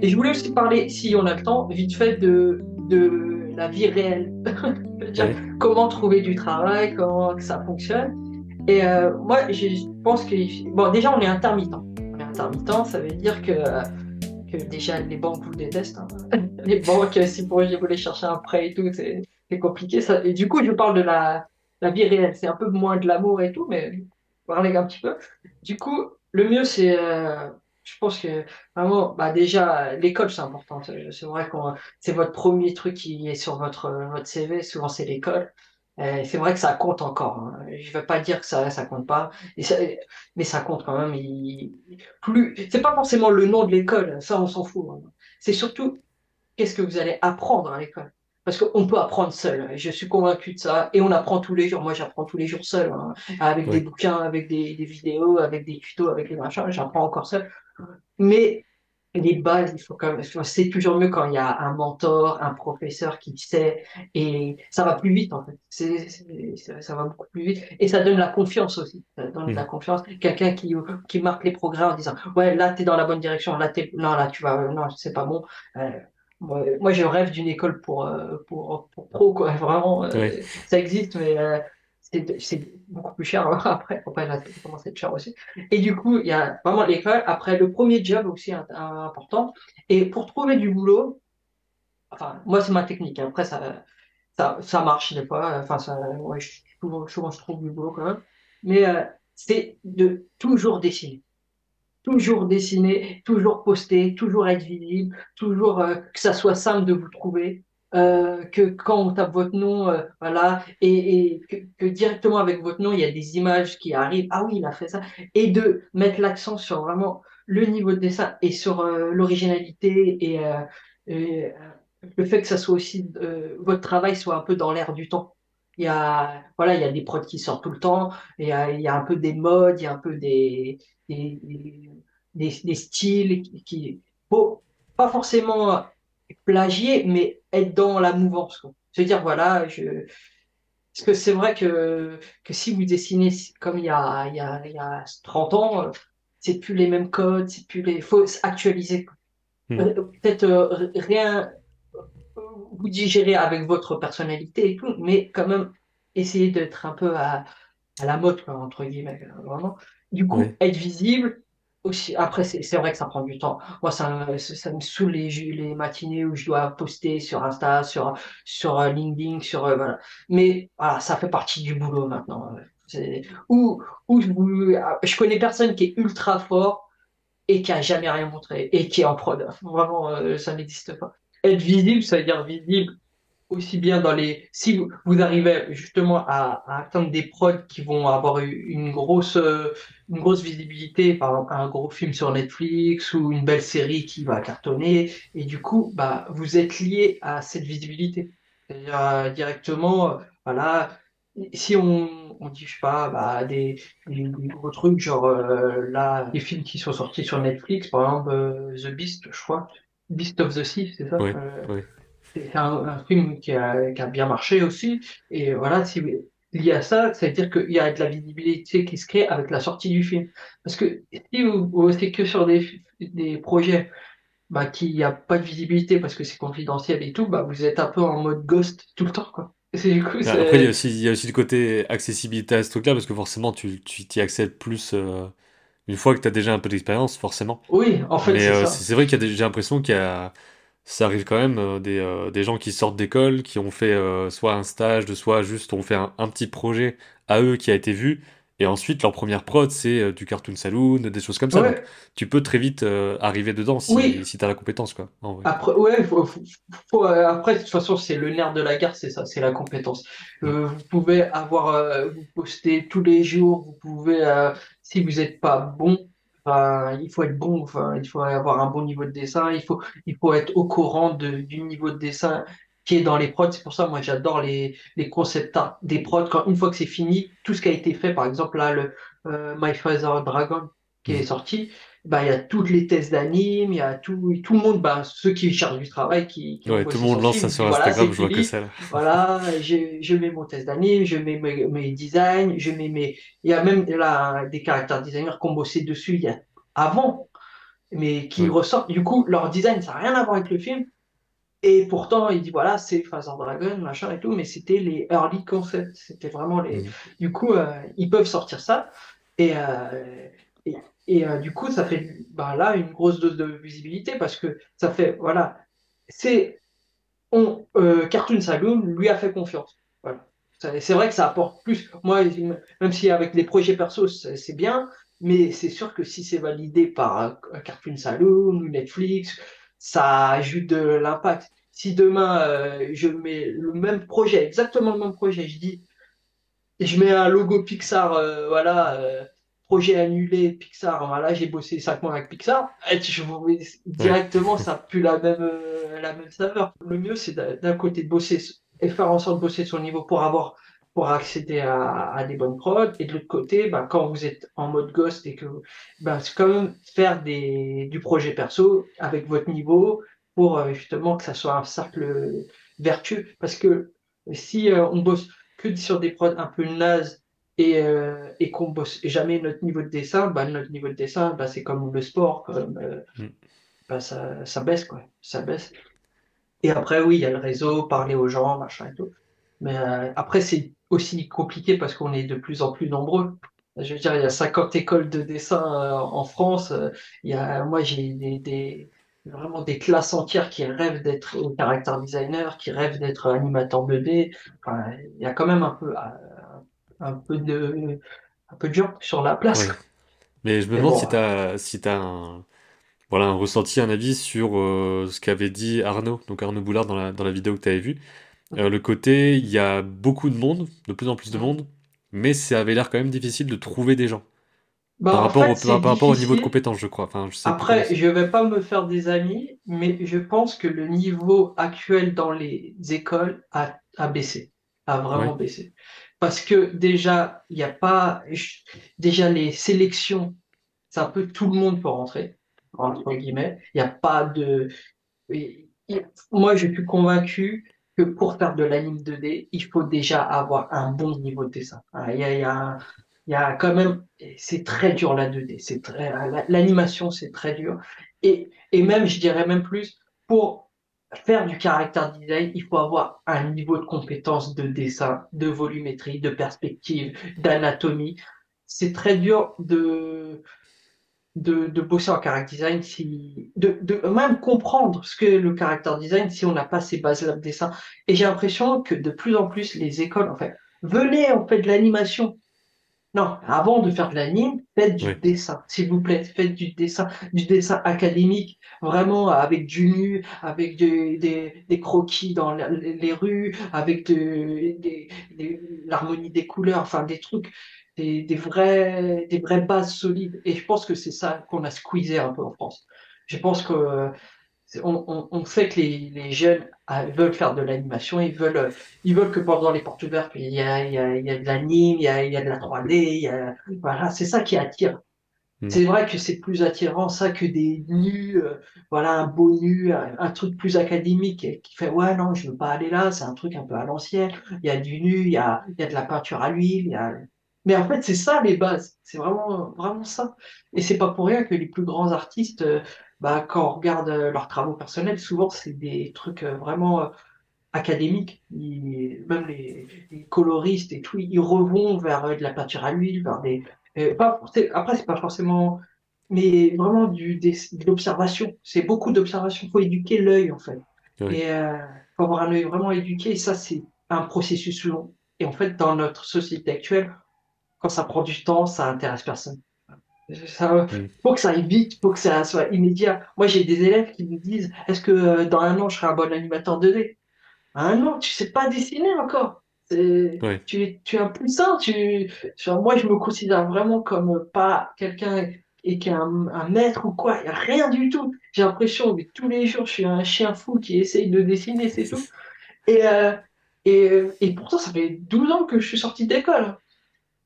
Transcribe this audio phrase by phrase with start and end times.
[0.00, 3.68] Et je voulais aussi parler, si on a le temps, vite fait de, de la
[3.68, 4.32] vie réelle.
[5.58, 8.44] Comment trouver du travail, comment ça fonctionne.
[8.68, 10.68] Et euh, moi, je pense que.
[10.70, 11.74] Bon, déjà, on est intermittent.
[11.74, 13.54] On est intermittent, ça veut dire que,
[14.50, 15.98] que déjà, les banques vous détestent.
[15.98, 16.38] Hein.
[16.64, 19.22] les banques, si vous voulez chercher un prêt et tout, c'est
[19.58, 20.00] compliqué.
[20.00, 20.24] Ça.
[20.24, 21.48] Et du coup, je parle de la,
[21.80, 22.36] la vie réelle.
[22.36, 23.92] C'est un peu moins de l'amour et tout, mais
[24.46, 25.16] parler un petit peu.
[25.62, 26.96] Du coup, le mieux, c'est.
[26.98, 27.48] Euh,
[27.92, 28.44] je pense que
[28.76, 30.82] vraiment, bah déjà, l'école, c'est important.
[30.82, 31.56] C'est vrai que
[32.00, 34.62] c'est votre premier truc qui est sur votre, votre CV.
[34.62, 35.52] Souvent, c'est l'école.
[35.96, 37.38] C'est vrai que ça compte encore.
[37.38, 37.66] Hein.
[37.80, 39.30] Je ne veux pas dire que ça ça compte pas,
[40.36, 41.14] mais ça compte quand même.
[41.14, 41.72] Il,
[42.22, 44.86] plus, c'est pas forcément le nom de l'école, ça on s'en fout.
[44.92, 45.10] Hein.
[45.40, 45.98] C'est surtout
[46.56, 48.12] qu'est-ce que vous allez apprendre à l'école?
[48.44, 49.76] Parce qu'on peut apprendre seul.
[49.76, 50.88] Je suis convaincu de ça.
[50.94, 51.82] Et on apprend tous les jours.
[51.82, 52.90] Moi, j'apprends tous les jours seul.
[52.90, 53.12] Hein.
[53.40, 56.64] Avec des bouquins, avec des, des, vidéos, avec des tutos, avec des machins.
[56.70, 57.50] J'apprends encore seul.
[58.18, 58.64] Mais
[59.14, 62.42] les bases, il faut quand même, c'est toujours mieux quand il y a un mentor,
[62.42, 63.82] un professeur qui sait,
[64.14, 65.58] et ça va plus vite en fait.
[65.68, 66.08] C'est,
[66.80, 69.04] ça va beaucoup plus vite, et ça donne la confiance aussi.
[69.16, 69.66] Ça donne la mmh.
[69.66, 70.02] confiance.
[70.20, 70.74] Quelqu'un qui,
[71.08, 73.90] qui marque les progrès en disant, ouais, là t'es dans la bonne direction, là t'es,
[73.94, 75.44] non, là tu vas, non, c'est pas bon.
[75.76, 75.90] Euh,
[76.40, 79.52] moi, je rêve d'une école pour, euh, pour, pour pro, quoi.
[79.54, 80.30] Vraiment, euh,
[80.68, 81.36] ça existe, mais
[82.10, 85.34] c'est beaucoup plus cher après, après là, ça commence à être cher aussi.
[85.70, 87.22] Et du coup, il y a vraiment l'école.
[87.26, 89.52] Après, le premier job aussi important.
[89.88, 91.20] Et pour trouver du boulot,
[92.10, 93.18] enfin, moi, c'est ma technique.
[93.18, 93.28] Hein.
[93.28, 93.84] Après, ça,
[94.36, 95.58] ça, ça marche des fois.
[95.60, 98.22] Enfin, ça, ouais, je, souvent, souvent, je trouve du boulot quand même.
[98.62, 101.22] Mais euh, c'est de toujours dessiner.
[102.04, 107.08] Toujours dessiner, toujours poster, toujours être visible, toujours euh, que ça soit simple de vous
[107.08, 107.64] trouver.
[107.94, 112.62] Euh, que quand on tape votre nom, euh, voilà, et, et que, que, directement avec
[112.62, 114.26] votre nom, il y a des images qui arrivent.
[114.30, 115.00] Ah oui, il a fait ça.
[115.34, 120.40] Et de mettre l'accent sur vraiment le niveau de dessin et sur euh, l'originalité et,
[121.06, 121.52] et
[122.16, 123.10] le fait que ça soit aussi
[123.58, 125.34] votre travail soit un peu dans l'air du temps.
[125.78, 128.10] Il y a voilà, il y a des prods qui sortent tout le temps.
[128.38, 130.14] Il y a, il y a un peu des modes, il y a un peu
[130.16, 130.78] des
[131.08, 131.40] des,
[132.34, 134.60] des, des styles qui, bon,
[134.96, 135.86] pas forcément
[136.44, 138.58] plagier, mais être dans la mouvance.
[138.58, 138.72] Quoi.
[138.92, 140.06] Se dire, voilà, je...
[140.94, 143.30] Parce que c'est vrai que, que si vous dessinez
[143.60, 145.90] comme il y a, il y a, il y a 30 ans, euh,
[146.40, 148.00] c'est plus les mêmes codes, c'est plus les.
[148.00, 149.06] faut actualiser.
[149.68, 149.80] Hmm.
[149.80, 151.52] Euh, peut-être euh, rien
[152.72, 155.72] vous digérer avec votre personnalité et tout, mais quand même
[156.16, 157.44] essayer d'être un peu à,
[158.00, 159.76] à la mode, quoi, entre guillemets, vraiment.
[160.10, 161.42] Du coup, être visible,
[162.16, 163.58] après, c'est vrai que ça prend du temps.
[163.82, 168.14] Moi, ça, ça me saoule les, les matinées où je dois poster sur Insta, sur,
[168.44, 169.92] sur euh, LinkedIn, sur, euh.
[170.28, 172.54] Mais, voilà, ça fait partie du boulot maintenant.
[173.48, 176.88] Ou, ou je connais personne qui est ultra fort
[177.48, 179.46] et qui a jamais rien montré et qui est en prod.
[179.62, 181.12] Vraiment, euh, ça n'existe pas.
[181.44, 182.94] Être visible, ça veut dire visible
[183.48, 187.82] aussi bien dans les si vous, vous arrivez justement à, à, atteindre des prods qui
[187.82, 193.32] vont avoir une grosse une grosse visibilité par exemple un gros film sur Netflix ou
[193.32, 197.64] une belle série qui va cartonner et du coup bah vous êtes lié à cette
[197.64, 198.30] visibilité.
[198.68, 200.90] C'est-à-dire euh, directement euh, voilà
[201.54, 206.28] si on, on dit je sais pas bah, des, des, gros trucs genre euh, là
[206.34, 209.68] les films qui sont sortis sur Netflix par exemple The Beast je crois
[210.10, 211.32] Beast of the Sea c'est ça oui,
[211.68, 211.80] oui
[212.40, 215.00] c'est un, film qui a, qui a, bien marché aussi.
[215.30, 216.02] Et voilà, si,
[216.52, 219.26] lié à ça, ça veut dire qu'il y a de la visibilité qui se crée
[219.26, 220.28] avec la sortie du film.
[220.64, 222.66] Parce que si vous, restez que sur des,
[223.00, 223.90] des projets
[224.50, 227.64] bah, qui n'y a pas de visibilité parce que c'est confidentiel et tout, bah, vous
[227.64, 229.28] êtes un peu en mode ghost tout le temps.
[229.32, 229.54] Quoi.
[229.74, 232.62] Du coup, Après, il y, a aussi, il y a aussi le côté accessibilité à
[232.62, 235.26] ce truc-là, parce que forcément, tu t'y accèdes plus euh,
[235.88, 237.60] une fois que tu as déjà un peu d'expérience, forcément.
[237.68, 240.32] Oui, en fait, c'est euh, C'est vrai qu'il y a j'ai l'impression qu'il y a
[240.88, 243.92] ça arrive quand même euh, des, euh, des, gens qui sortent d'école, qui ont fait
[243.92, 246.96] euh, soit un stage, de soit juste ont fait un, petit projet
[247.28, 248.24] à eux qui a été vu,
[248.58, 251.60] et ensuite leur première prod c'est du cartoon saloon, des choses comme ça.
[251.60, 251.82] Donc,
[252.14, 252.86] tu peux très vite
[253.20, 254.94] arriver dedans si, si tu as la compétence.
[254.94, 255.10] Quoi,
[255.44, 259.26] Après, ouais, faut, après, de toute façon, c'est le nerf de la guerre, c'est ça,
[259.26, 260.04] c'est la compétence.
[260.40, 260.64] Mm.
[260.64, 264.50] vous pouvez avoir, vous postez tous les jours, vous pouvez,
[264.82, 266.07] si vous n'êtes pas bon,
[267.00, 269.82] il faut être bon, enfin, il faut avoir un bon niveau de dessin, il faut,
[270.06, 272.44] il faut être au courant de, du niveau de dessin
[272.84, 273.52] qui est dans les prods.
[273.52, 276.28] C'est pour ça, moi, j'adore les, les concepts des prods.
[276.28, 278.72] Quand une fois que c'est fini, tout ce qui a été fait, par exemple, là,
[278.72, 278.94] le
[279.26, 280.70] euh, My Father Dragon
[281.04, 281.26] qui est mm.
[281.26, 281.70] sorti,
[282.08, 284.80] bah, il y a toutes les tests d'anime, il y a tout, tout le monde,
[284.80, 288.10] bah, ceux qui cherchent du travail, qui, ouais, tout le monde lance ça sur Instagram,
[288.10, 288.62] je vois que ça.
[288.90, 293.18] Voilà, je, je mets mon test d'anime, je mets mes, mes, designs, je mets mes,
[293.44, 296.38] il y a même là des caractères designers qui ont bossé dessus il y a
[296.74, 297.28] avant.
[297.92, 298.90] mais qui ressortent.
[298.90, 300.86] Du coup, leur design, ça n'a rien à voir avec le film.
[301.62, 305.44] Et pourtant, il dit voilà, c'est Phasor Dragon, machin et tout, mais c'était les early
[305.44, 305.94] concepts.
[305.94, 306.84] C'était vraiment les.
[306.84, 306.90] Mm.
[307.20, 307.66] Du coup, euh,
[307.98, 308.88] ils peuvent sortir ça.
[309.36, 310.28] Et, euh,
[310.64, 310.76] et,
[311.26, 314.90] euh, du coup, ça fait bah, là une grosse dose de visibilité parce que ça
[314.90, 315.58] fait, voilà,
[316.08, 316.60] c'est.
[317.30, 317.66] On,
[318.10, 319.76] Cartoon Saloon lui a fait confiance.
[320.02, 320.26] Voilà.
[320.80, 321.90] C'est vrai que ça apporte plus.
[322.02, 322.24] Moi,
[322.80, 324.88] même si avec les projets perso, c'est bien,
[325.20, 329.38] mais c'est sûr que si c'est validé par Cartoon Saloon ou Netflix,
[329.78, 331.50] ça ajoute de l'impact.
[331.70, 335.84] Si demain, euh, je mets le même projet, exactement le même projet, je dis,
[336.80, 339.24] je mets un logo Pixar, euh, voilà, euh,
[339.68, 343.22] projet annulé, Pixar, voilà, j'ai bossé cinq mois avec Pixar, et je
[343.86, 345.50] directement, ça pue la même,
[346.00, 346.74] la même saveur.
[346.86, 348.38] Le mieux, c'est d'un côté de bosser
[348.80, 350.56] et faire en sorte de bosser son niveau pour avoir
[350.94, 352.92] pour accéder à, des bonnes prods.
[352.98, 355.46] Et de l'autre côté, bah, quand vous êtes en mode ghost et que
[356.00, 360.02] bah, c'est quand même faire des, du projet perso avec votre niveau
[360.34, 362.32] pour euh, justement que ça soit un cercle
[362.80, 363.28] vertueux.
[363.38, 363.92] Parce que
[364.32, 365.28] si euh, on bosse
[365.58, 367.22] que sur des prods un peu nazes
[367.58, 371.34] et, euh, et qu'on bosse jamais notre niveau de dessin, bah, notre niveau de dessin,
[371.34, 372.78] bah, c'est comme le sport, comme,
[373.18, 373.28] mm.
[373.88, 375.02] bah, ça, ça baisse, quoi.
[375.20, 375.72] Ça baisse.
[376.62, 379.10] Et après, oui, il y a le réseau, parler aux gens, machin et tout.
[379.60, 379.76] Mais
[380.16, 383.36] après, c'est aussi compliqué parce qu'on est de plus en plus nombreux.
[383.78, 386.72] Je veux dire, il y a 50 écoles de dessin euh, en France.
[386.72, 386.90] Euh,
[387.22, 388.90] il y a, moi, j'ai des,
[389.24, 394.34] vraiment des classes entières qui rêvent d'être caractère designer, qui rêvent d'être animateur 2D.
[394.64, 396.00] Enfin, il y a quand même un peu, euh,
[397.00, 398.00] un peu de,
[398.50, 399.68] un peu gens sur la place.
[400.44, 402.44] Mais je me demande si tu as, si as un,
[403.10, 407.12] voilà, un ressenti, un avis sur ce qu'avait dit Arnaud, donc Arnaud Boulard dans la,
[407.12, 407.98] dans la vidéo que tu avais vue.
[408.56, 411.66] Euh, le côté, il y a beaucoup de monde, de plus en plus de monde,
[412.12, 414.22] mais ça avait l'air quand même difficile de trouver des gens.
[415.00, 417.04] Bah, par, rapport au, par, rapport au niveau de compétence, je crois.
[417.04, 420.88] Enfin, je Après, je vais pas me faire des amis, mais je pense que le
[420.88, 424.52] niveau actuel dans les écoles a, a baissé,
[424.86, 425.72] a vraiment baissé.
[426.20, 428.24] Parce que déjà, il n'y a pas,
[428.98, 430.34] déjà les sélections,
[430.90, 432.36] c'est un peu tout le monde peut rentrer,
[432.76, 433.58] entre guillemets.
[433.74, 434.68] Il n'y a pas de,
[436.30, 440.92] moi, je suis convaincu que pour faire de l'anime 2D, il faut déjà avoir un
[440.92, 441.82] bon niveau de dessin.
[441.92, 442.78] Ah, il y a,
[443.26, 444.04] y a quand même,
[444.36, 446.12] c'est très dur la 2D, c'est très,
[446.48, 447.80] l'animation c'est très dur.
[448.22, 450.67] Et, et même, je dirais même plus, pour
[451.14, 456.20] faire du caractère design, il faut avoir un niveau de compétence de dessin, de volumétrie,
[456.20, 458.16] de perspective, d'anatomie.
[458.66, 460.42] C'est très dur de,
[461.34, 466.30] de, bosser en character design, si, de, de, même comprendre ce que le character design
[466.30, 467.72] si on n'a pas ces bases-là de dessin.
[468.06, 471.60] Et j'ai l'impression que de plus en plus les écoles, en fait, venez, on fait
[471.60, 472.38] de l'animation.
[473.18, 477.08] Non, avant de faire de l'anime, faites du dessin, s'il vous plaît, faites du dessin,
[477.32, 481.18] du dessin académique, vraiment avec du nu, avec des,
[481.68, 484.76] des, croquis dans les rues, avec de,
[485.88, 487.52] l'harmonie des couleurs, enfin des trucs
[487.96, 490.40] des, des, vrais, des vraies bases solides.
[490.44, 492.86] Et je pense que c'est ça qu'on a squeezé un peu en France.
[493.26, 494.12] Je pense que
[494.82, 498.70] on, on, sait que les, les, jeunes ah, veulent faire de l'animation, ils veulent,
[499.04, 501.30] ils veulent que pendant les portes ouvertes, il y a, il y a, il y
[501.30, 503.56] a de l'anime, il y a, il y a de la 3D, il y a,
[503.80, 504.98] voilà, c'est ça qui attire.
[505.60, 505.70] Hmm.
[505.70, 508.60] C'est vrai que c'est plus attirant ça que des nus, euh,
[508.90, 512.70] voilà, un beau nu, un, truc plus académique qui fait ouais non, je veux pas
[512.70, 514.30] aller là, c'est un truc un peu à l'ancienne.
[514.62, 516.50] Il y a du nu, il y a, il y a de la peinture à
[516.50, 517.12] l'huile, a,
[517.68, 518.98] mais en fait, c'est ça les bases.
[519.02, 520.36] C'est vraiment, vraiment ça.
[520.72, 522.80] Et c'est pas pour rien que les plus grands artistes, euh,
[523.20, 527.10] bah, quand on regarde euh, leurs travaux personnels, souvent c'est des trucs euh, vraiment
[527.72, 528.42] académiques.
[528.50, 533.64] même les, coloristes et tout, ils revont vers de la peinture à l'huile, vers des.
[534.14, 534.40] pas,
[534.74, 535.80] après, c'est pas forcément.
[536.30, 538.54] Mais vraiment du, de l'observation.
[538.62, 539.66] C'est beaucoup d'observation.
[539.66, 540.78] Il faut éduquer l'œil, en fait.
[541.30, 543.30] Et il faut avoir un œil vraiment éduqué.
[543.30, 545.14] Et ça, c'est un processus long.
[545.40, 547.14] Et en fait, dans notre société actuelle,
[547.78, 549.60] quand ça prend du temps, ça intéresse personne.
[550.46, 550.86] Ça,
[551.22, 553.22] faut que ça aille vite, faut que ça soit immédiat.
[553.36, 556.08] Moi, j'ai des élèves qui me disent Est-ce que euh, dans un an, je serai
[556.08, 557.16] un bon animateur 2D
[557.74, 559.62] Un an, tu sais pas dessiner encore.
[559.90, 561.78] Tu, tu es impuissant.
[561.78, 562.30] Tu,
[562.66, 565.50] moi, je me considère vraiment comme pas quelqu'un
[565.84, 567.38] et qui est un, maître ou quoi.
[567.38, 568.34] Il n'y a rien du tout.
[568.52, 571.88] J'ai l'impression que tous les jours, je suis un chien fou qui essaye de dessiner,
[571.88, 572.22] c'est tout.
[572.86, 573.32] Et, euh,
[573.86, 576.76] et, euh, et pourtant, ça fait 12 ans que je suis sorti d'école.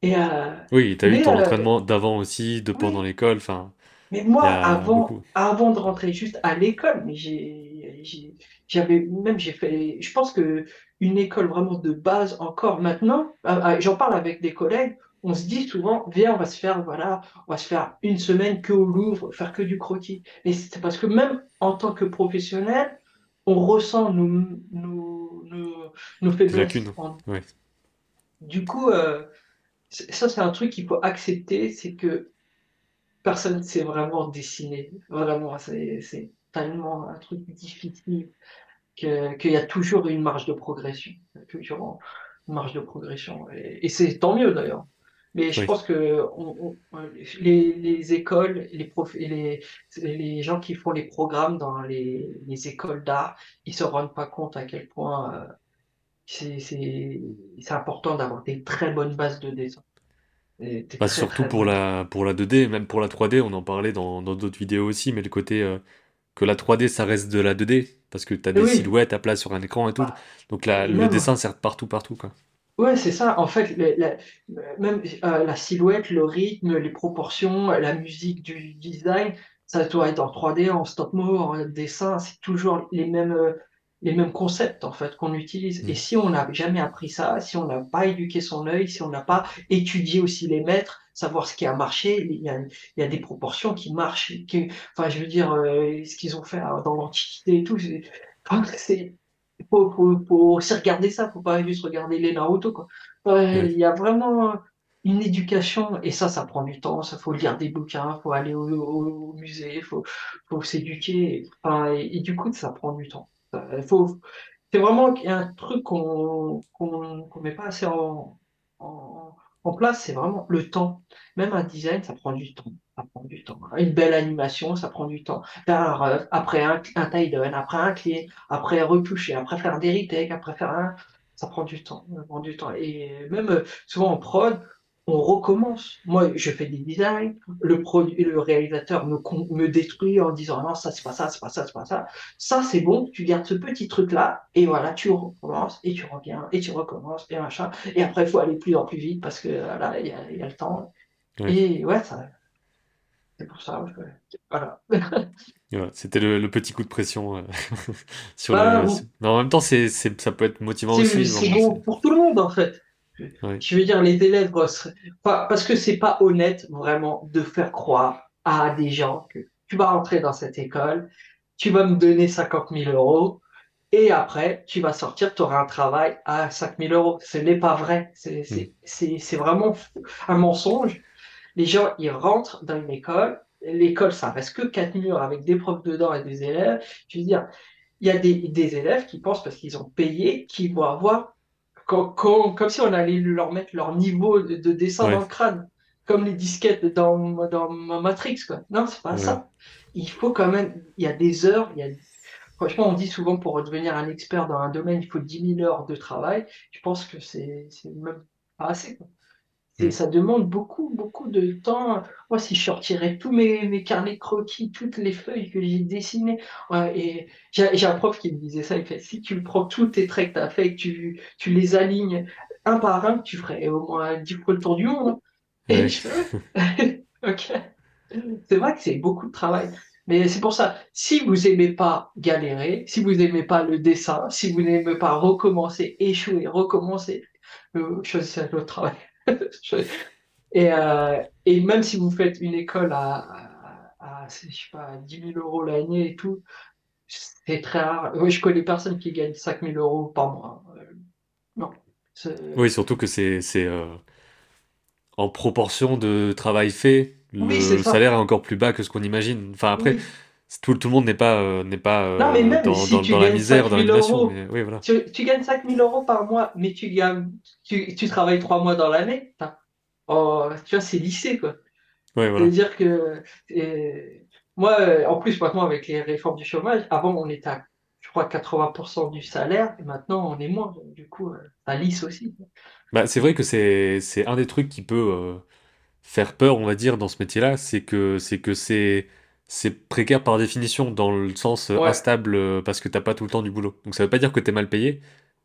[0.04, 3.72] Euh, oui, tu as eu ton euh, entraînement d'avant aussi, de pendant l'école, enfin.
[4.10, 8.34] Mais moi, avant, avant de rentrer juste à l'école, mais j'ai,
[8.68, 10.66] j'avais même j'ai fait, je pense que
[11.00, 15.46] une école vraiment de base encore maintenant, ah, j'en parle avec des collègues, on se
[15.46, 18.72] dit souvent, viens, on va se faire, voilà, on va se faire une semaine que
[18.72, 20.22] au Louvre, faire que du croquis.
[20.44, 23.00] Mais c'est parce que même en tant que professionnel,
[23.46, 25.44] on ressent nos, nos,
[26.20, 26.84] nos, faiblesses.
[28.40, 29.24] Du coup, euh,
[29.92, 32.32] ça, c'est un truc qu'il faut accepter, c'est que
[33.22, 34.90] personne ne sait vraiment dessiner.
[35.08, 38.30] Vraiment, c'est tellement un truc difficile
[38.94, 41.12] qu'il y a toujours une marge de progression.
[41.48, 41.98] Toujours
[42.48, 43.46] une marge de progression.
[43.50, 44.86] Et, c'est tant mieux d'ailleurs.
[45.34, 46.26] Mais je pense que
[47.40, 49.64] les, écoles, les, profs, les,
[49.96, 54.56] les gens qui font les programmes dans les, écoles d'art, ils se rendent pas compte
[54.56, 55.46] à quel point euh,
[56.32, 59.82] c'est important d'avoir des très bonnes bases de dessin.
[60.98, 64.22] Pas surtout pour la, pour la 2D, même pour la 3D, on en parlait dans
[64.22, 65.78] d'autres vidéos aussi, mais le côté euh,
[66.34, 69.18] que la 3D, ça reste de la 2D, parce que tu as des silhouettes à
[69.18, 70.02] plat sur un écran et tout.
[70.02, 70.14] Bah,
[70.50, 72.14] Donc le dessin sert partout, partout.
[72.14, 72.32] Quoi.
[72.78, 73.38] Ouais, c'est ça.
[73.38, 73.76] En fait,
[74.78, 79.34] même euh, la silhouette, le rythme, les proportions, la musique du design,
[79.66, 83.52] ça doit être en 3D, en stop mo, en dessin, c'est toujours les mêmes, euh,
[84.02, 85.88] les mêmes concepts en fait qu'on utilise.
[85.88, 85.96] Et mm.
[85.96, 89.08] si on n'a jamais appris ça, si on n'a pas éduqué son œil, si on
[89.08, 93.00] n'a pas étudié aussi les maîtres, savoir ce qui a marché, il y a, il
[93.00, 94.32] y a des proportions qui marchent.
[94.46, 97.78] Qui, enfin, je veux dire, euh, ce qu'ils ont fait euh, dans l'Antiquité et tout,
[98.76, 99.14] c'est
[99.70, 102.88] faut, faut, faut aussi regarder ça, faut pas juste regarder les Naruto quoi.
[103.26, 104.54] Il y a vraiment
[105.04, 107.02] une éducation et ça, ça prend du temps.
[107.02, 110.04] Ça faut lire des bouquins, faut aller au, au, musée, faut,
[110.48, 111.44] faut s'éduquer.
[111.62, 113.28] Enfin, et, du coup, ça prend du temps.
[113.54, 114.20] Euh, faut,
[114.72, 118.38] c'est vraiment un truc qu'on qu'on met pas assez en,
[118.78, 121.02] en, place, c'est vraiment le temps.
[121.36, 122.72] Même un design, ça prend du temps.
[122.96, 123.60] Ça prend du temps.
[123.76, 125.42] Une belle animation, ça prend du temps.
[125.66, 130.30] Faire un après un, un tie après un clé, après retoucher, après faire des retakes,
[130.30, 130.94] après faire un,
[131.36, 132.06] ça prend du temps.
[132.14, 132.72] Ça prend du temps.
[132.74, 134.60] Et même euh, souvent en prod,
[135.06, 135.98] on recommence.
[136.04, 139.18] Moi, je fais des designs, le produit, le réalisateur me,
[139.50, 142.06] me détruit en disant non, ça c'est pas ça, c'est pas ça, c'est pas ça.
[142.38, 146.06] Ça c'est bon, tu gardes ce petit truc là et voilà, tu recommences et tu
[146.06, 147.70] reviens et tu recommences et machin.
[147.94, 150.30] Et après, il faut aller plus en plus vite parce que là, il y a,
[150.30, 150.92] y a, le temps.
[151.40, 152.28] Et ouais, ça.
[153.38, 153.84] C'est pour ça.
[154.50, 154.80] Voilà.
[155.92, 157.42] C'était le, petit coup de pression euh,
[158.36, 158.84] sur bah,
[159.20, 161.26] Mais en même temps, c'est, ça peut être motivant aussi.
[161.26, 162.80] C'est bon pour tout le monde en fait.
[163.18, 164.50] Je veux dire, les élèves,
[165.22, 169.90] parce que c'est pas honnête vraiment de faire croire à des gens que tu vas
[169.90, 171.10] rentrer dans cette école,
[171.56, 173.42] tu vas me donner 50 000 euros,
[173.92, 177.18] et après, tu vas sortir, tu auras un travail à 5 000 euros.
[177.22, 178.10] Ce n'est pas vrai.
[178.14, 179.36] C'est mm.
[179.36, 179.76] vraiment
[180.28, 181.02] un mensonge.
[181.56, 183.42] Les gens, ils rentrent dans une école.
[183.60, 186.82] L'école, ça reste que quatre murs avec des profs dedans et des élèves.
[187.08, 187.48] Je veux dire,
[188.00, 191.36] il y a des, des élèves qui pensent parce qu'ils ont payé qu'ils vont avoir
[191.86, 195.68] comme, si on allait leur mettre leur niveau de, dessin dans le crâne,
[196.06, 198.40] comme les disquettes dans, dans Matrix.
[198.46, 198.62] Quoi.
[198.70, 199.50] Non, c'est pas ça.
[199.94, 201.88] Il faut quand même, il y a des heures, il y a...
[202.56, 205.68] franchement, on dit souvent pour devenir un expert dans un domaine, il faut 10 000
[205.68, 206.46] heures de travail.
[206.70, 208.24] Je pense que c'est même
[208.56, 208.96] pas assez.
[208.96, 209.06] Quoi.
[209.78, 209.90] Et mm.
[209.90, 212.02] ça demande beaucoup, beaucoup de temps.
[212.30, 216.38] Moi, si je sortirais tous mes, mes carnets croquis, toutes les feuilles que j'ai dessinées,
[216.94, 220.06] et j'ai un prof qui me disait ça, il fait, si tu prends tous tes
[220.06, 222.26] traits que tu as fait, que tu, tu les alignes
[222.64, 225.10] un par un, tu ferais au moins 10 fois le tour du monde.
[225.10, 225.18] Hein.
[225.68, 226.08] Et je
[227.26, 227.52] ok.
[228.48, 229.70] C'est vrai que c'est beaucoup de travail.
[230.06, 234.28] Mais c'est pour ça, si vous aimez pas galérer, si vous aimez pas le dessin,
[234.30, 237.24] si vous n'aimez pas recommencer, échouer, recommencer,
[237.76, 238.96] euh, choisissez un autre travail.
[240.52, 245.32] et, euh, et même si vous faites une école à, à, je sais pas, 10
[245.34, 246.42] 000 euros l'année et tout,
[247.06, 248.12] c'est très rare.
[248.16, 250.64] Oui, je connais personne qui gagne 5 000 euros par mois.
[250.76, 250.94] Euh,
[251.56, 251.70] non.
[252.56, 253.86] Oui, surtout que c'est euh,
[255.16, 259.52] en proportion de travail fait, le salaire est encore plus bas que ce qu'on imagine.
[259.54, 259.96] Enfin, après,
[260.60, 264.26] tout, tout, le monde n'est pas, n'est pas dans, la misère, dans l'animation.
[264.50, 264.80] Oui, voilà.
[264.80, 267.30] tu, tu, gagnes 5 000 euros par mois, mais tu gagnes
[267.64, 269.34] tu, tu travailles trois mois dans l'année,
[270.08, 271.54] oh, tu vois, c'est lycée, quoi.
[272.16, 272.44] Ouais, voilà.
[272.44, 273.22] C'est-à-dire que
[274.56, 274.76] moi,
[275.08, 277.64] en plus, maintenant, avec les réformes du chômage, avant, on était à,
[278.00, 280.74] je crois, 80% du salaire, et maintenant, on est moins.
[280.94, 282.34] Du coup, euh, ça lisse aussi.
[282.92, 285.38] Bah, c'est vrai que c'est, c'est un des trucs qui peut euh,
[286.02, 289.08] faire peur, on va dire, dans ce métier-là, c'est que c'est que c'est
[289.48, 293.30] c'est précaire par définition, dans le sens euh, instable, parce que t'as pas tout le
[293.30, 293.80] temps du boulot.
[293.84, 295.02] Donc ça veut pas dire que t'es mal payé,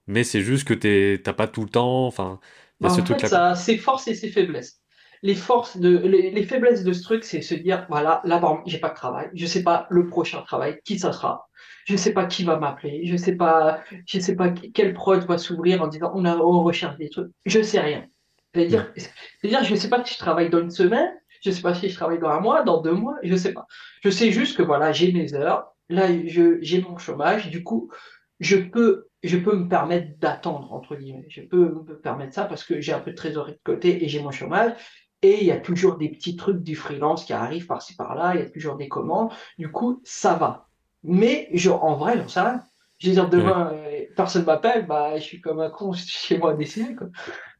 [0.07, 2.07] mais c'est juste que t'as pas tout le temps.
[2.07, 2.39] Enfin,
[2.83, 4.81] a ce truc Ça, ses forces et ses faiblesses.
[5.23, 8.89] Les forces de, les, faiblesses de ce truc, c'est se dire, voilà, là, j'ai pas
[8.89, 11.49] de travail, je sais pas le prochain travail, qui ça sera,
[11.85, 15.39] je sais pas qui va m'appeler, je sais pas, je sais pas quel prod va
[15.39, 18.05] s'ouvrir en disant, on a, on recherche des trucs, je sais rien.
[18.53, 21.61] C'est-à-dire, c'est-à-dire, je ne sais pas si je travaille dans une semaine, je ne sais
[21.61, 23.67] pas si je travaille dans un mois, dans deux mois, je ne sais pas.
[24.01, 27.89] Je sais juste que voilà, j'ai mes heures, là, j'ai mon chômage, du coup,
[28.39, 31.25] je peux, je peux me permettre d'attendre, entre guillemets.
[31.29, 34.07] Je peux me permettre ça parce que j'ai un peu de trésorerie de côté et
[34.07, 34.73] j'ai mon chômage.
[35.23, 38.41] Et il y a toujours des petits trucs du freelance qui arrivent par-ci par-là, il
[38.41, 39.31] y a toujours des commandes.
[39.57, 40.67] Du coup, ça va.
[41.03, 42.61] Mais je, en vrai, j'en sais rien.
[42.99, 46.51] Je veux dire, demain, euh, personne m'appelle, bah, je suis comme un con chez moi
[46.51, 46.95] à dessiner.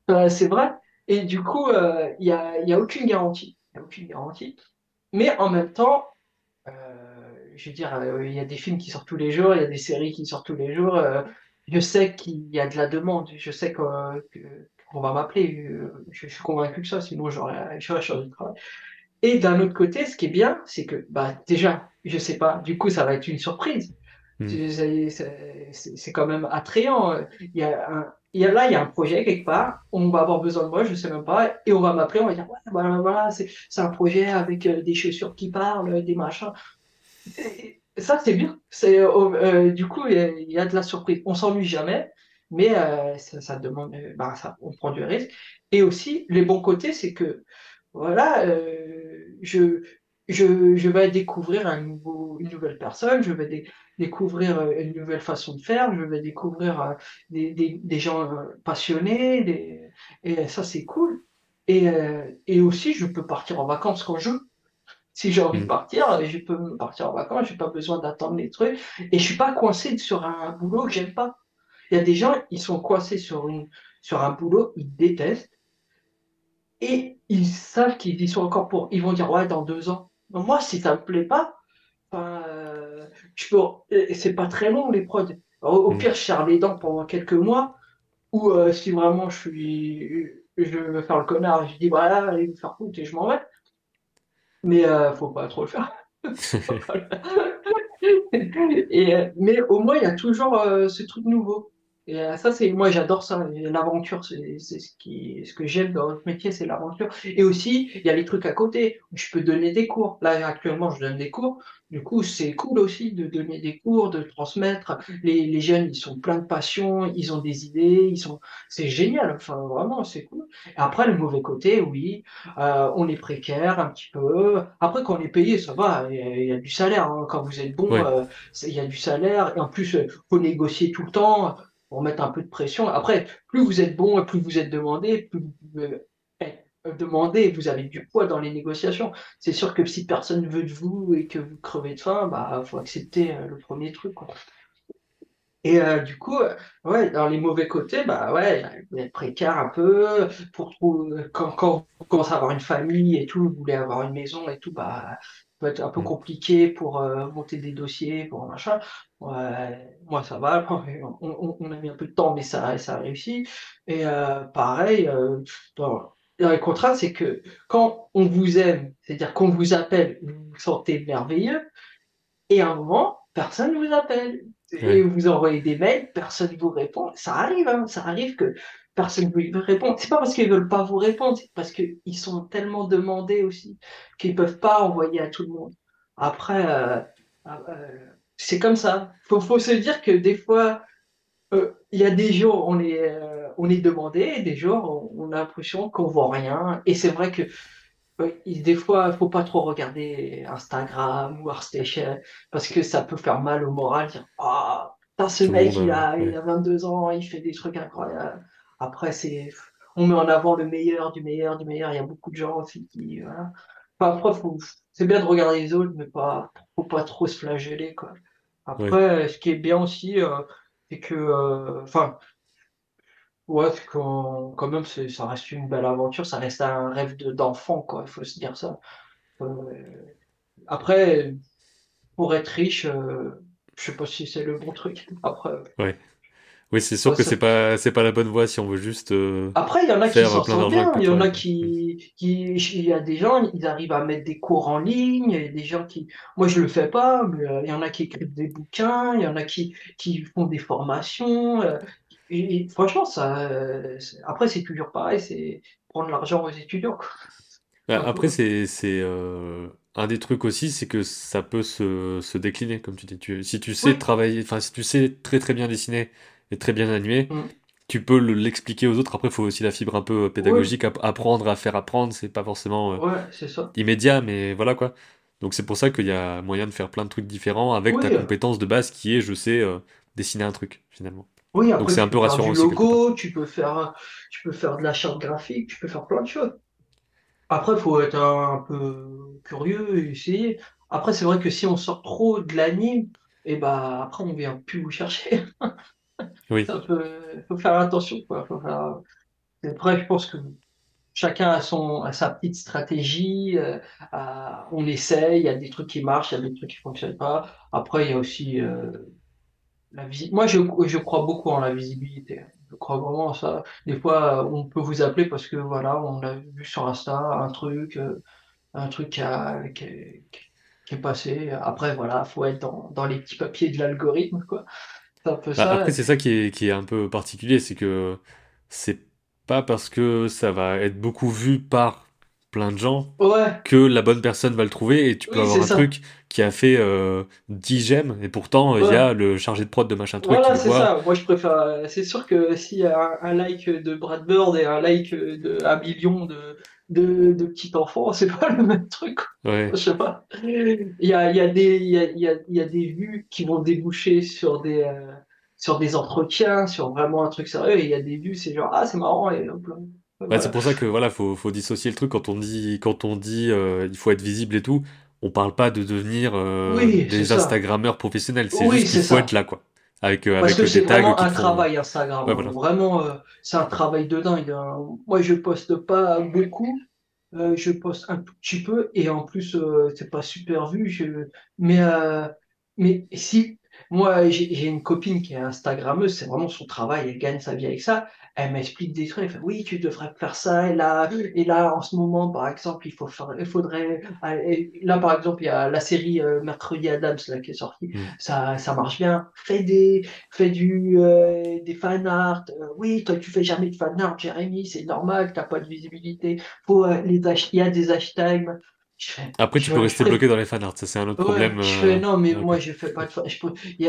[0.10, 0.72] Euh, c'est vrai.
[1.08, 3.57] Et du coup, euh, il n'y a, y a aucune garantie.
[3.82, 4.56] Aucune garantie.
[5.14, 6.06] Mais en même temps,
[6.66, 7.92] je veux dire,
[8.22, 10.12] il y a des films qui sortent tous les jours, il y a des séries
[10.12, 11.02] qui sortent tous les jours.
[11.68, 13.30] je sais qu'il y a de la demande.
[13.36, 14.22] Je sais qu'on
[14.94, 15.80] va m'appeler.
[16.12, 18.56] Je, suis convaincu que ça, sinon j'aurais changé de travail.
[19.24, 22.62] Et d'un autre côté, ce qui est bien, c'est que bah, déjà, je sais pas,
[22.64, 23.96] du coup, ça va être une surprise.
[24.40, 24.48] Hmm.
[25.72, 27.16] C'est quand même attrayant.
[27.40, 29.84] Il y a un, il y a, là, il y a un projet quelque part,
[29.92, 32.28] on va avoir besoin de moi, je sais même pas, et on va m'appeler, on
[32.28, 36.14] va dire, ouais, voilà, voilà c'est un projet avec euh, des chaussures qui parlent, des
[36.14, 36.52] machins.
[37.98, 38.60] ça, c'est bien.
[38.70, 41.22] C'est, euh, euh, du coup, il y, a de la surprise.
[41.26, 42.12] On s'ennuie jamais,
[42.52, 42.76] mais
[43.18, 45.32] ça, demande, bah, ça, on prend du risque.
[45.72, 47.44] Et aussi, les bons côtés, c'est que,
[47.94, 48.46] voilà,
[49.42, 49.82] je,
[50.28, 53.66] je, je vais découvrir un nouveau, une nouvelle personne, je vais
[53.98, 56.94] découvrir euh, une nouvelle façon de faire, je vais découvrir euh,
[57.30, 59.90] des, des, des gens euh, passionnés, des,
[60.24, 61.24] et ça c'est cool.
[61.70, 61.90] Et,
[62.48, 64.40] et aussi, je peux partir en vacances quand je veux.
[65.14, 65.68] Si j'ai envie de mm.
[65.68, 68.80] partir, je peux partir en vacances, j'ai pas besoin d'attendre les trucs.
[69.12, 71.38] Et je suis pas coincé sur un boulot que j'aime pas.
[71.92, 73.68] Il y a des gens, ils sont coincés sur, une,
[74.02, 75.60] sur un boulot, ils détestent.
[76.80, 78.88] Et ils savent qu'ils y sont encore pour.
[78.94, 81.58] Ils vont dire, ouais, dans deux ans moi, si ça me plaît pas,
[82.14, 83.06] euh,
[83.36, 83.62] je peux,
[84.14, 85.28] c'est pas très long les prods.
[85.62, 85.98] Au, mm.
[85.98, 87.76] pire, je serre les dents pendant quelques mois,
[88.32, 92.48] ou euh, si vraiment je suis, je veux faire le connard, je dis voilà, allez
[92.48, 93.42] vous faire foutre et je m'en vais.
[94.64, 95.92] Mais euh, faut pas trop le faire.
[98.32, 101.72] et, mais au moins, il y a toujours ce truc nouveau.
[102.08, 103.46] Et euh, ça, c'est moi, j'adore ça.
[103.54, 107.10] L'aventure, c'est ce qui, ce que j'aime dans notre métier, c'est l'aventure.
[107.26, 109.02] Et aussi, il y a les trucs à côté.
[109.14, 110.18] Je peux donner des cours.
[110.22, 111.62] Là, actuellement, je donne des cours.
[111.90, 115.00] Du coup, c'est cool aussi de donner des cours, de transmettre.
[115.24, 118.88] Les, les jeunes, ils sont pleins de passion, ils ont des idées, ils sont, c'est
[118.88, 119.34] génial.
[119.36, 120.46] Enfin, vraiment, c'est cool.
[120.78, 122.24] après, le mauvais côté, oui,
[122.58, 124.62] euh, on est précaire un petit peu.
[124.80, 126.08] Après, quand on est payé, ça va.
[126.10, 127.12] Il y a, du salaire.
[127.12, 127.26] Hein.
[127.30, 128.24] Quand vous êtes bon, euh,
[128.64, 129.54] il y a du salaire.
[129.58, 129.98] Et en plus,
[130.30, 131.58] faut négocier tout le temps
[131.90, 132.88] pour mettre un peu de pression.
[132.88, 136.02] Après, plus vous êtes bon, plus vous êtes demandé, plus vous pouvez
[136.94, 139.12] demandé, vous avez du poids dans les négociations.
[139.40, 142.64] C'est sûr que si personne veut de vous et que vous crevez de faim, bah
[142.66, 144.16] faut accepter euh, le premier truc.
[145.64, 149.58] Et euh, du coup, euh, ouais, dans les mauvais côtés, bah ouais, vous êtes précaire
[149.58, 150.28] un peu.
[150.54, 150.76] Pour
[151.34, 154.48] quand, quand vous commencez à avoir une famille et tout, vous voulez avoir une maison
[154.48, 155.18] et tout, bah
[155.60, 156.06] peut être un peu mm.
[156.06, 158.80] compliqué pour euh, monter des dossiers, pour machin.
[159.20, 160.66] Ouais, moi, ça va.
[161.22, 163.48] On, on, a mis un peu de temps, mais ça, ça a réussi.
[163.88, 165.40] Et euh, pareil, euh,
[165.76, 170.60] dans, les contrats, c'est que quand on vous aime, c'est-à-dire qu'on vous appelle, vous vous
[170.60, 171.68] sentez merveilleux,
[172.50, 174.46] et à un moment, personne ne vous appelle.
[174.74, 177.12] Et vous envoyez des mails, personne ne vous répond.
[177.16, 178.54] Ça arrive, hein, ça arrive que
[178.98, 179.96] personne ne veut répondre.
[180.00, 183.78] C'est pas parce qu'ils veulent pas vous répondre, c'est parce qu'ils sont tellement demandés aussi
[184.18, 185.74] qu'ils peuvent pas envoyer à tout le monde.
[186.18, 187.00] Après, euh,
[187.46, 188.08] euh,
[188.38, 189.14] c'est comme ça.
[189.30, 190.82] Faut, faut se dire que des fois,
[191.54, 193.18] euh, il y a des jours on est
[193.60, 196.82] on est demandé, et des jours on, a l'impression qu'on voit rien.
[196.88, 197.44] Et c'est vrai que
[198.48, 203.42] des fois, il faut pas trop regarder Instagram ou ArtStation parce que ça peut faire
[203.42, 204.08] mal au moral.
[204.08, 204.96] Dire, ah,
[205.30, 208.44] ce mec, il a, il a 22 ans, il fait des trucs incroyables.
[208.80, 209.50] Après, c'est,
[209.96, 211.92] on met en avant le meilleur, du meilleur, du meilleur.
[211.92, 213.52] Il y a beaucoup de gens aussi qui, voilà.
[214.00, 214.40] Enfin, après,
[214.92, 218.14] c'est bien de regarder les autres, mais pas, faut pas trop se flageller, quoi.
[218.66, 220.42] Après, ce qui est bien aussi, euh,
[220.92, 222.20] c'est que, euh, enfin,
[223.48, 228.04] ouais, quand, quand même, ça reste une belle aventure, ça reste un rêve d'enfant, quoi.
[228.06, 228.80] Il faut se dire ça.
[229.42, 229.46] Euh,
[230.68, 231.34] après,
[232.16, 235.08] pour être riche, je sais pas si c'est le bon truc.
[235.24, 235.54] Après.
[235.80, 235.98] Ouais.
[236.74, 239.14] Oui, c'est sûr que c'est pas c'est pas la bonne voie si on veut juste.
[239.14, 240.92] Euh, Après, il y en a qui s'en sortent bien.
[240.98, 244.26] Il y en a qui qui il y a des gens ils arrivent à mettre
[244.26, 245.32] des cours en ligne.
[245.32, 247.72] Il y a des gens qui moi je le fais pas, mais euh, il y
[247.72, 249.16] en a qui écrivent des bouquins.
[249.16, 251.62] Il y en a qui qui font des formations.
[251.62, 251.78] Euh,
[252.30, 253.50] et, franchement, ça
[254.26, 256.98] après c'est toujours pareil, c'est prendre l'argent aux étudiants.
[257.88, 259.02] Bah, après, c'est c'est
[259.96, 263.18] un des trucs aussi, c'est que ça peut se, se décliner, comme tu dis.
[263.18, 266.12] Tu, si tu sais travailler, enfin si tu sais très très bien dessiner
[266.52, 267.44] est très bien animé, mm.
[267.88, 269.16] tu peux l'expliquer aux autres.
[269.16, 272.14] Après, il faut aussi la fibre un peu pédagogique, apprendre à faire apprendre.
[272.14, 273.18] C'est pas forcément euh,
[273.76, 274.94] immédiat, mais voilà quoi.
[275.42, 278.00] Donc c'est pour ça qu'il y a moyen de faire plein de trucs différents avec
[278.00, 279.80] ta compétence de base qui est, je sais, euh,
[280.16, 281.28] dessiner un truc finalement.
[281.54, 283.94] Oui, après, Donc c'est un peu rassurant du logo, tu peux faire,
[284.32, 286.54] tu peux faire de la charte graphique, tu peux faire plein de choses.
[287.50, 290.60] Après, il faut être un, peu curieux et essayer.
[290.90, 293.10] Après, c'est vrai que si on sort trop de l'anime,
[293.46, 295.46] et eh bah après on vient plus vous chercher.
[296.50, 298.18] Il faut faire attention.
[298.28, 298.48] Quoi.
[299.64, 300.38] Après, je pense que
[301.14, 303.58] chacun a, son, a sa petite stratégie.
[303.58, 303.80] Euh,
[304.72, 306.78] on essaye, il y a des trucs qui marchent, il y a des trucs qui
[306.78, 307.50] fonctionnent pas.
[307.72, 308.92] Après, il y a aussi euh,
[309.92, 310.36] la visibilité.
[310.36, 312.46] Moi, je, je crois beaucoup en la visibilité.
[312.70, 313.64] Je crois vraiment à ça.
[313.88, 317.50] Des fois, on peut vous appeler parce que voilà, on a vu sur Insta un
[317.50, 318.22] truc, euh,
[318.74, 319.22] un truc qui,
[319.74, 321.50] qui, est passé.
[321.50, 324.66] Après, voilà, faut être dans, dans les petits papiers de l'algorithme, quoi.
[325.56, 328.20] Bah, après, c'est ça qui est, qui est un peu particulier, c'est que
[328.70, 329.00] c'est
[329.48, 332.07] pas parce que ça va être beaucoup vu par
[332.58, 333.14] plein de gens
[333.64, 336.52] que la bonne personne va le trouver et tu peux avoir un truc qui a
[336.52, 340.20] fait 10 euh, j'aime et pourtant il y a le chargé de prod de machin
[340.20, 341.02] truc voilà c'est ça.
[341.06, 344.66] Moi je préfère c'est sûr que s'il y a un, like de Brad Bird et
[344.66, 346.58] un like de un million de
[346.90, 349.20] de, de petits enfants c'est pas le même truc.
[349.44, 349.70] Ouais.
[349.72, 350.26] je sais pas.
[350.44, 353.46] Il y a, y a des y a, y a, y a des vues qui
[353.46, 355.12] vont déboucher sur des euh,
[355.58, 358.54] sur des entretiens, sur vraiment un truc sérieux, et il y a des vues, c'est
[358.54, 359.76] genre, ah, c'est marrant, et hop là.
[360.40, 363.16] C'est pour ça que voilà, faut, faut dissocier le truc quand on dit, quand on
[363.16, 364.84] dit euh, il faut être visible et tout.
[365.22, 369.44] On parle pas de devenir euh, des Instagrammeurs professionnels, c'est juste qu'il faut être là,
[369.44, 369.62] quoi.
[370.04, 372.30] Avec, euh, Parce avec que c'est vraiment un travail Instagram.
[372.52, 373.04] Vraiment,
[373.42, 374.52] c'est un travail de dingue.
[374.52, 374.78] Hein.
[375.08, 376.80] Moi, je poste pas beaucoup.
[377.34, 379.58] je poste un tout petit peu et en plus,
[379.96, 380.88] c'est pas super vu.
[380.88, 381.30] Je...
[381.58, 381.82] Mais,
[382.78, 383.58] mais si
[383.90, 387.66] moi, j'ai une copine qui est Instagrammeuse, c'est vraiment son travail, elle gagne sa vie
[387.66, 388.08] avec ça.
[388.40, 391.76] Elle m'explique des trucs, elle fait oui, tu devrais faire ça, et là, et là,
[391.76, 394.02] en ce moment, par exemple, il faut faire, il faudrait,
[394.84, 397.88] là, par exemple, il y a la série euh, Mercredi Adams, là, qui est sortie,
[397.88, 398.00] mm.
[398.20, 399.28] ça, ça marche bien.
[399.34, 402.46] Fais des, fais du, euh, des fan art.
[402.52, 405.68] Euh, oui, toi, tu fais jamais de fan art, Jérémy, c'est normal, t'as pas de
[405.68, 406.40] visibilité.
[406.68, 407.20] Faut, les
[407.54, 408.60] il y a des hashtags.
[409.38, 411.62] Après, tu peux rester bloqué dans les fanarts, ça c'est un autre problème.
[411.62, 413.12] Je fais, non, mais moi je fais pas de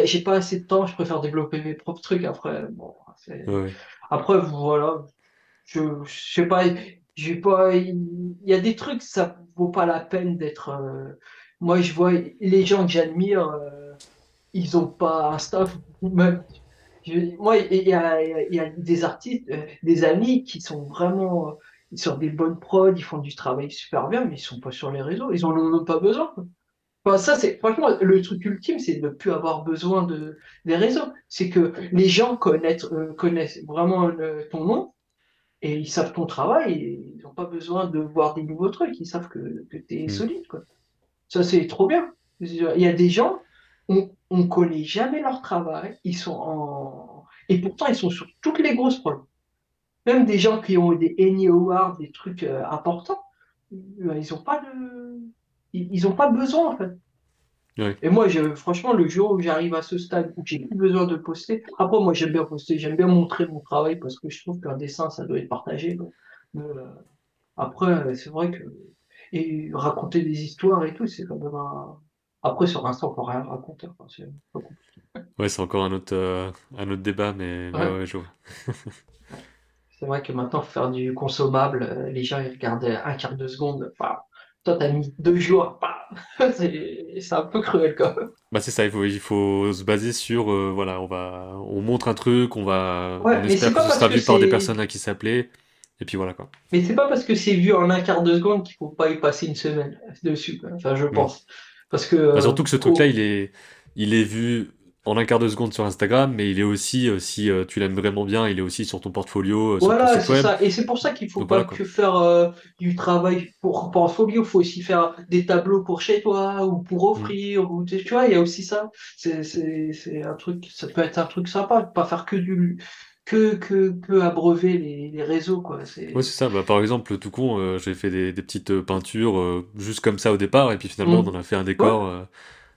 [0.05, 2.67] J'ai pas assez de temps, je préfère développer mes propres trucs après.
[2.71, 2.95] Bon,
[4.11, 5.05] Après, voilà.
[5.65, 6.65] Je, sais pas,
[7.15, 7.75] j'ai pas.
[7.75, 10.71] Il y a des trucs, ça vaut pas la peine d'être.
[10.71, 11.13] Euh,
[11.61, 13.93] moi, je vois les gens que j'admire, euh,
[14.55, 15.77] ils ont pas un staff.
[16.03, 16.39] Moi,
[17.05, 21.59] il y a, des artistes, euh, des amis qui sont vraiment
[21.95, 24.91] sur des bonnes prods, ils font du travail super bien, mais ils sont pas sur
[24.91, 26.35] les réseaux, ils en ont pas besoin.
[27.05, 30.77] Enfin, ça, c'est franchement le truc ultime, c'est de ne plus avoir besoin de des
[30.77, 31.13] réseaux.
[31.29, 34.11] C'est que les gens connaissent, euh, connaissent vraiment
[34.51, 34.93] ton nom
[35.63, 36.73] et ils savent ton travail.
[36.75, 38.99] Et ils n'ont pas besoin de voir des nouveaux trucs.
[39.01, 40.11] Ils savent que, que tu es mm.
[40.11, 40.47] solide.
[40.49, 40.61] Quoi.
[41.29, 42.13] Ça, c'est trop bien.
[42.41, 43.41] Il y a des gens,
[43.89, 45.99] on, on connaît jamais leur travail.
[46.05, 49.27] Ils sont en et pourtant ils sont sur toutes les grosses prods
[50.09, 53.23] même des gens qui ont des Annie Awards, des trucs euh, importants,
[53.73, 55.21] euh, ils n'ont pas de,
[55.73, 56.91] ils, ont pas besoin en fait.
[58.03, 58.27] Et moi,
[58.57, 62.01] franchement, le jour où j'arrive à ce stade où j'ai plus besoin de poster, après
[62.01, 65.11] moi j'aime bien poster, j'aime bien montrer mon travail parce que je trouve qu'un dessin
[65.11, 65.97] ça doit être partagé.
[66.57, 66.87] Euh,
[67.57, 68.65] après, c'est vrai que
[69.33, 71.99] et raconter des histoires et tout, c'est quand même un.
[72.43, 73.89] Après, sur l'instant, on peut rien raconter.
[74.09, 74.29] c'est
[75.39, 78.07] Ouais, c'est encore un autre, un autre débat, mais ouais.
[78.07, 78.27] je vois.
[79.99, 83.49] C'est vrai que maintenant, faire du consommable, euh, les gens ils regardent un quart de
[83.49, 83.93] seconde.
[83.99, 84.19] Enfin,
[84.65, 85.79] toi, t'as mis deux jours.
[86.39, 88.31] c'est un peu cruel quand même.
[88.53, 91.81] Bah c'est ça, il faut, il faut se baser sur, euh, voilà, on va, on
[91.81, 94.87] montre un truc, on va, on espère que ce sera vu par des personnes à
[94.87, 95.51] qui s'appeler,
[96.01, 96.51] et puis voilà quoi.
[96.73, 99.11] Mais c'est pas parce que c'est vu en un quart de seconde qu'il faut pas
[99.11, 100.61] y passer une semaine dessus.
[100.75, 101.47] Enfin, je pense.
[101.91, 102.35] Parce que.
[102.35, 103.53] Bah, surtout que ce euh, truc-là, il est,
[103.97, 104.71] il est vu
[105.09, 107.81] en un quart de seconde sur Instagram, mais il est aussi, euh, si euh, tu
[107.81, 109.77] l'aimes vraiment bien, il est aussi sur ton portfolio.
[109.77, 110.63] Euh, voilà, c'est ça.
[110.63, 114.61] Et c'est pour ça qu'il faut pas que faire du travail pour portfolio, il faut
[114.61, 117.11] aussi faire des tableaux pour chez toi ou pour mm.
[117.13, 117.71] offrir.
[117.71, 118.91] Ou, tu vois, il y a aussi ça.
[119.17, 122.79] C'est un truc, ça peut être un truc sympa, pas faire que du
[123.25, 125.61] que, que, que abreuver les, les réseaux.
[125.61, 125.81] Quoi.
[125.85, 126.49] C'est ça.
[126.49, 130.37] Bah, par exemple, tout con, j'ai fait des, des petites peintures juste comme ça au
[130.37, 131.29] départ, et puis finalement, mm.
[131.29, 132.27] on en a fait un décor.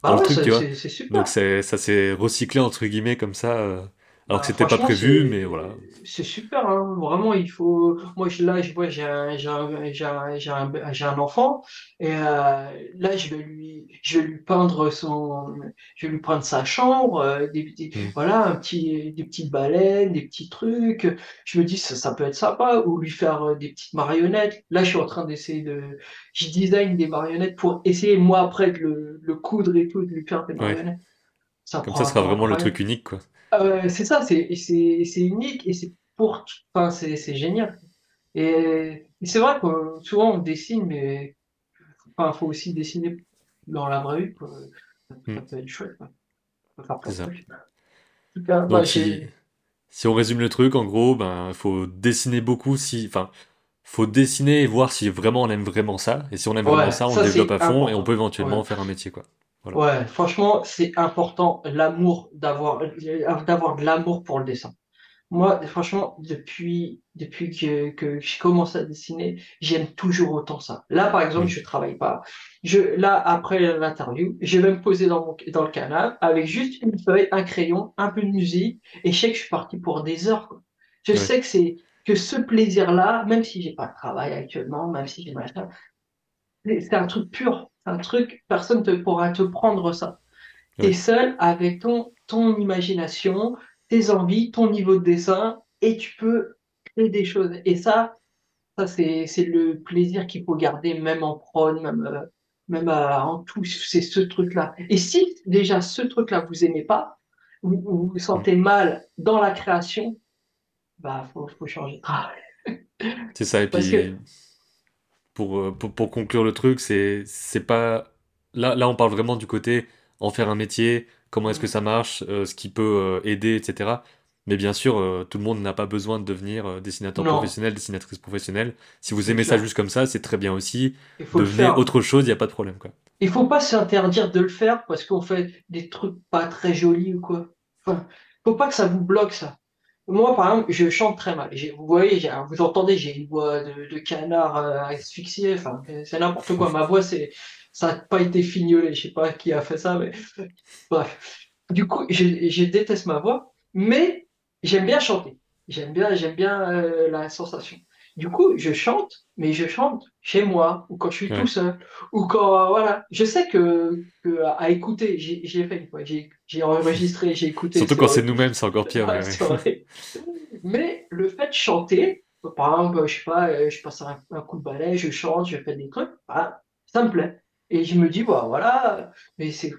[0.03, 0.67] Ah ouais, truc, tu vois.
[1.09, 3.91] Donc ça s'est recyclé entre guillemets comme ça.
[4.31, 5.75] Alors que c'était pas prévu, mais voilà.
[6.05, 6.95] C'est super, hein.
[6.99, 7.33] vraiment.
[7.33, 7.99] Il faut.
[8.15, 11.61] Moi, je, là, je vois, j'ai un, un, un, un, enfant,
[11.99, 12.65] et euh,
[12.97, 15.53] là, je vais lui, je vais lui peindre son,
[15.95, 18.11] je vais lui prendre sa chambre, euh, des petits, Mm.
[18.15, 21.07] voilà, un petit, des petites baleines, des petits trucs.
[21.45, 24.63] Je me dis, ça, ça peut être sympa, ou lui faire euh, des petites marionnettes.
[24.69, 25.99] Là, je suis en train d'essayer de,
[26.33, 30.11] je design des marionnettes pour essayer moi après de le, le coudre et tout, de
[30.11, 30.75] lui faire des Ouais.
[31.65, 33.19] Ça Comme ça un sera vraiment le truc unique, quoi.
[33.53, 34.47] Euh, c'est ça, c'est
[35.17, 37.79] unique et c'est pour, enfin c'est génial.
[38.35, 41.35] Et, et c'est vrai que souvent on dessine, mais
[42.17, 43.17] enfin faut aussi dessiner
[43.67, 44.49] dans la vraie vie, quoi.
[45.35, 46.11] Ça peut être chouette, quoi.
[47.09, 47.25] Ça.
[47.25, 52.41] En tout cas, bah, Donc si, on résume le truc, en gros, ben, faut dessiner
[52.41, 53.29] beaucoup si, enfin,
[53.83, 56.27] faut dessiner et voir si vraiment on aime vraiment ça.
[56.31, 58.59] Et si on aime vraiment ça, on ça développe à fond et on peut éventuellement
[58.59, 58.65] Ouais.
[58.65, 59.23] faire un métier, quoi.
[59.63, 59.77] Voilà.
[59.77, 62.81] Ouais, franchement, c'est important, l'amour, d'avoir,
[63.45, 64.73] d'avoir de l'amour pour le dessin.
[65.31, 70.85] Moi, franchement, depuis, depuis que, que je commence à dessiner, j'aime toujours autant ça.
[70.89, 71.49] Là, par exemple, Mm.
[71.49, 72.21] je travaille pas.
[72.63, 76.81] Je, là, après l'interview, je vais me poser dans mon, dans le canapé avec juste
[76.83, 79.79] une feuille, un crayon, un peu de musique, et je sais que je suis parti
[79.79, 80.61] pour des heures, quoi.
[81.03, 85.07] Je sais que c'est, que ce plaisir-là, même si j'ai pas de travail actuellement, même
[85.07, 85.69] si j'ai machin,
[86.65, 87.70] c'est un truc pur.
[87.85, 90.21] C'est un truc, personne ne pourra te prendre ça.
[90.79, 90.93] T'es Ouais.
[90.93, 93.57] seul avec ton, ton imagination,
[93.89, 96.55] tes envies, ton niveau de dessin, et tu peux
[96.95, 97.51] créer des choses.
[97.65, 98.17] Et ça,
[98.77, 102.25] ça c'est, le plaisir qu'il faut garder, même en prod, même, euh,
[102.67, 104.75] même euh, en tout, c'est ce truc-là.
[104.89, 107.19] Et si déjà ce truc-là vous aimez pas,
[107.63, 110.19] vous vous, vous sentez mal dans la création,
[110.99, 112.37] bah faut, faut changer de travail.
[113.33, 113.61] C'est ça.
[113.63, 114.19] Et Parce que puis,
[115.33, 117.25] pour, euh, pour, pour conclure le truc, c'est,
[117.65, 118.05] pas,
[118.53, 119.87] là, là, on parle vraiment du côté
[120.19, 123.55] en faire un métier, comment est-ce que ça marche, euh, ce qui peut euh, aider,
[123.55, 123.89] etc.
[124.47, 127.73] Mais bien sûr, euh, tout le monde n'a pas besoin de devenir dessinateur non, professionnel,
[127.73, 128.75] dessinatrice professionnelle.
[129.01, 130.95] Si vous aimez ça juste comme ça, c'est très bien aussi.
[131.19, 132.91] Devenez autre chose, il n'y a pas de problème, quoi.
[133.19, 137.13] Il faut pas s'interdire de le faire parce qu'on fait des trucs pas très jolis
[137.13, 137.49] ou quoi.
[137.85, 138.07] Enfin,
[138.43, 139.57] faut pas que ça vous bloque ça.
[140.11, 141.49] Moi, par exemple, je chante très mal.
[141.77, 145.53] Vous voyez, vous entendez, j'ai une voix de, canard euh, asphyxié.
[145.53, 146.69] Enfin, c'est n'importe quoi.
[146.69, 147.31] Ma voix, c'est,
[147.71, 148.93] ça n'a pas été fignolé.
[148.93, 150.11] Je sais pas qui a fait ça, mais
[150.89, 151.39] bref.
[151.69, 154.27] Du coup, je, je déteste ma voix, mais
[154.63, 155.37] j'aime bien chanter.
[155.69, 157.77] J'aime bien, j'aime bien euh, la sensation.
[158.17, 161.79] Du coup, je chante, mais je chante chez moi ou quand je suis tout seul
[162.11, 163.05] ou quand voilà.
[163.11, 167.79] Je sais que, que à, à écouter, j'ai fait une fois, j'ai enregistré, j'ai écouté,
[167.79, 169.21] Surtout quand c'est nous-mêmes, c'est encore pire, Ouais,
[170.63, 171.07] mais ouais.
[171.09, 174.57] le fait de chanter, par exemple, je sais pas, euh, je passe un, un coup
[174.57, 176.11] de balai, je chante, je fais des trucs,
[176.85, 177.39] ça me plaît.
[177.69, 179.71] Et je me dis, bah voilà, mais c'est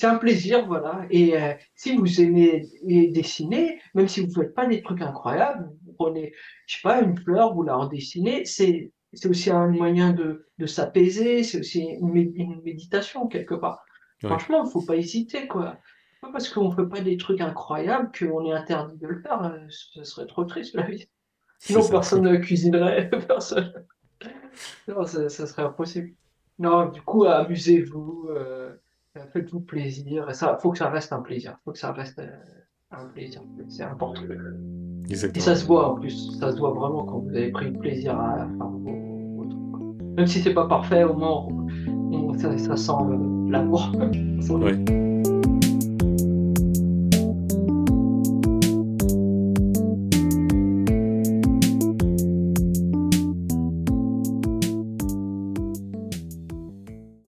[0.00, 1.06] c'est un plaisir, voilà.
[1.10, 5.92] Et euh, si vous aimez dessiner, même si vous faites pas des trucs incroyables, vous
[5.94, 6.32] prenez,
[6.66, 10.66] je sais pas, une fleur, vous la redessinez, c'est c'est aussi un moyen de de
[10.66, 13.84] s'apaiser, c'est aussi une, mé- une méditation quelque part.
[14.22, 15.78] Ouais, Franchement, faut pas hésiter, quoi.
[16.20, 19.42] Pas parce qu'on fait pas des trucs incroyables qu'on est interdit de le faire.
[19.44, 21.08] euh, Ce serait trop triste, la vie.
[21.58, 23.72] Sinon, personne ne cuisinerait, personne.
[24.88, 26.14] Non, ça, ça serait impossible.
[26.58, 28.69] Non, du coup, amusez-vous, euh,
[29.32, 30.28] faites-vous plaisir.
[30.30, 31.56] Et ça, faut que ça reste un plaisir.
[31.64, 32.28] Faut que ça reste euh,
[32.90, 33.42] un plaisir.
[33.68, 34.22] C'est important.
[35.36, 36.38] Et ça se voit en plus.
[36.38, 40.16] Ça se voit vraiment quand vous avez pris plaisir à faire vos, trucs.
[40.16, 41.66] Même si c'est pas parfait, au moins, on-
[42.12, 42.92] on- ça, ça sent
[43.48, 43.90] l'amour.
[44.40, 44.54] Ça.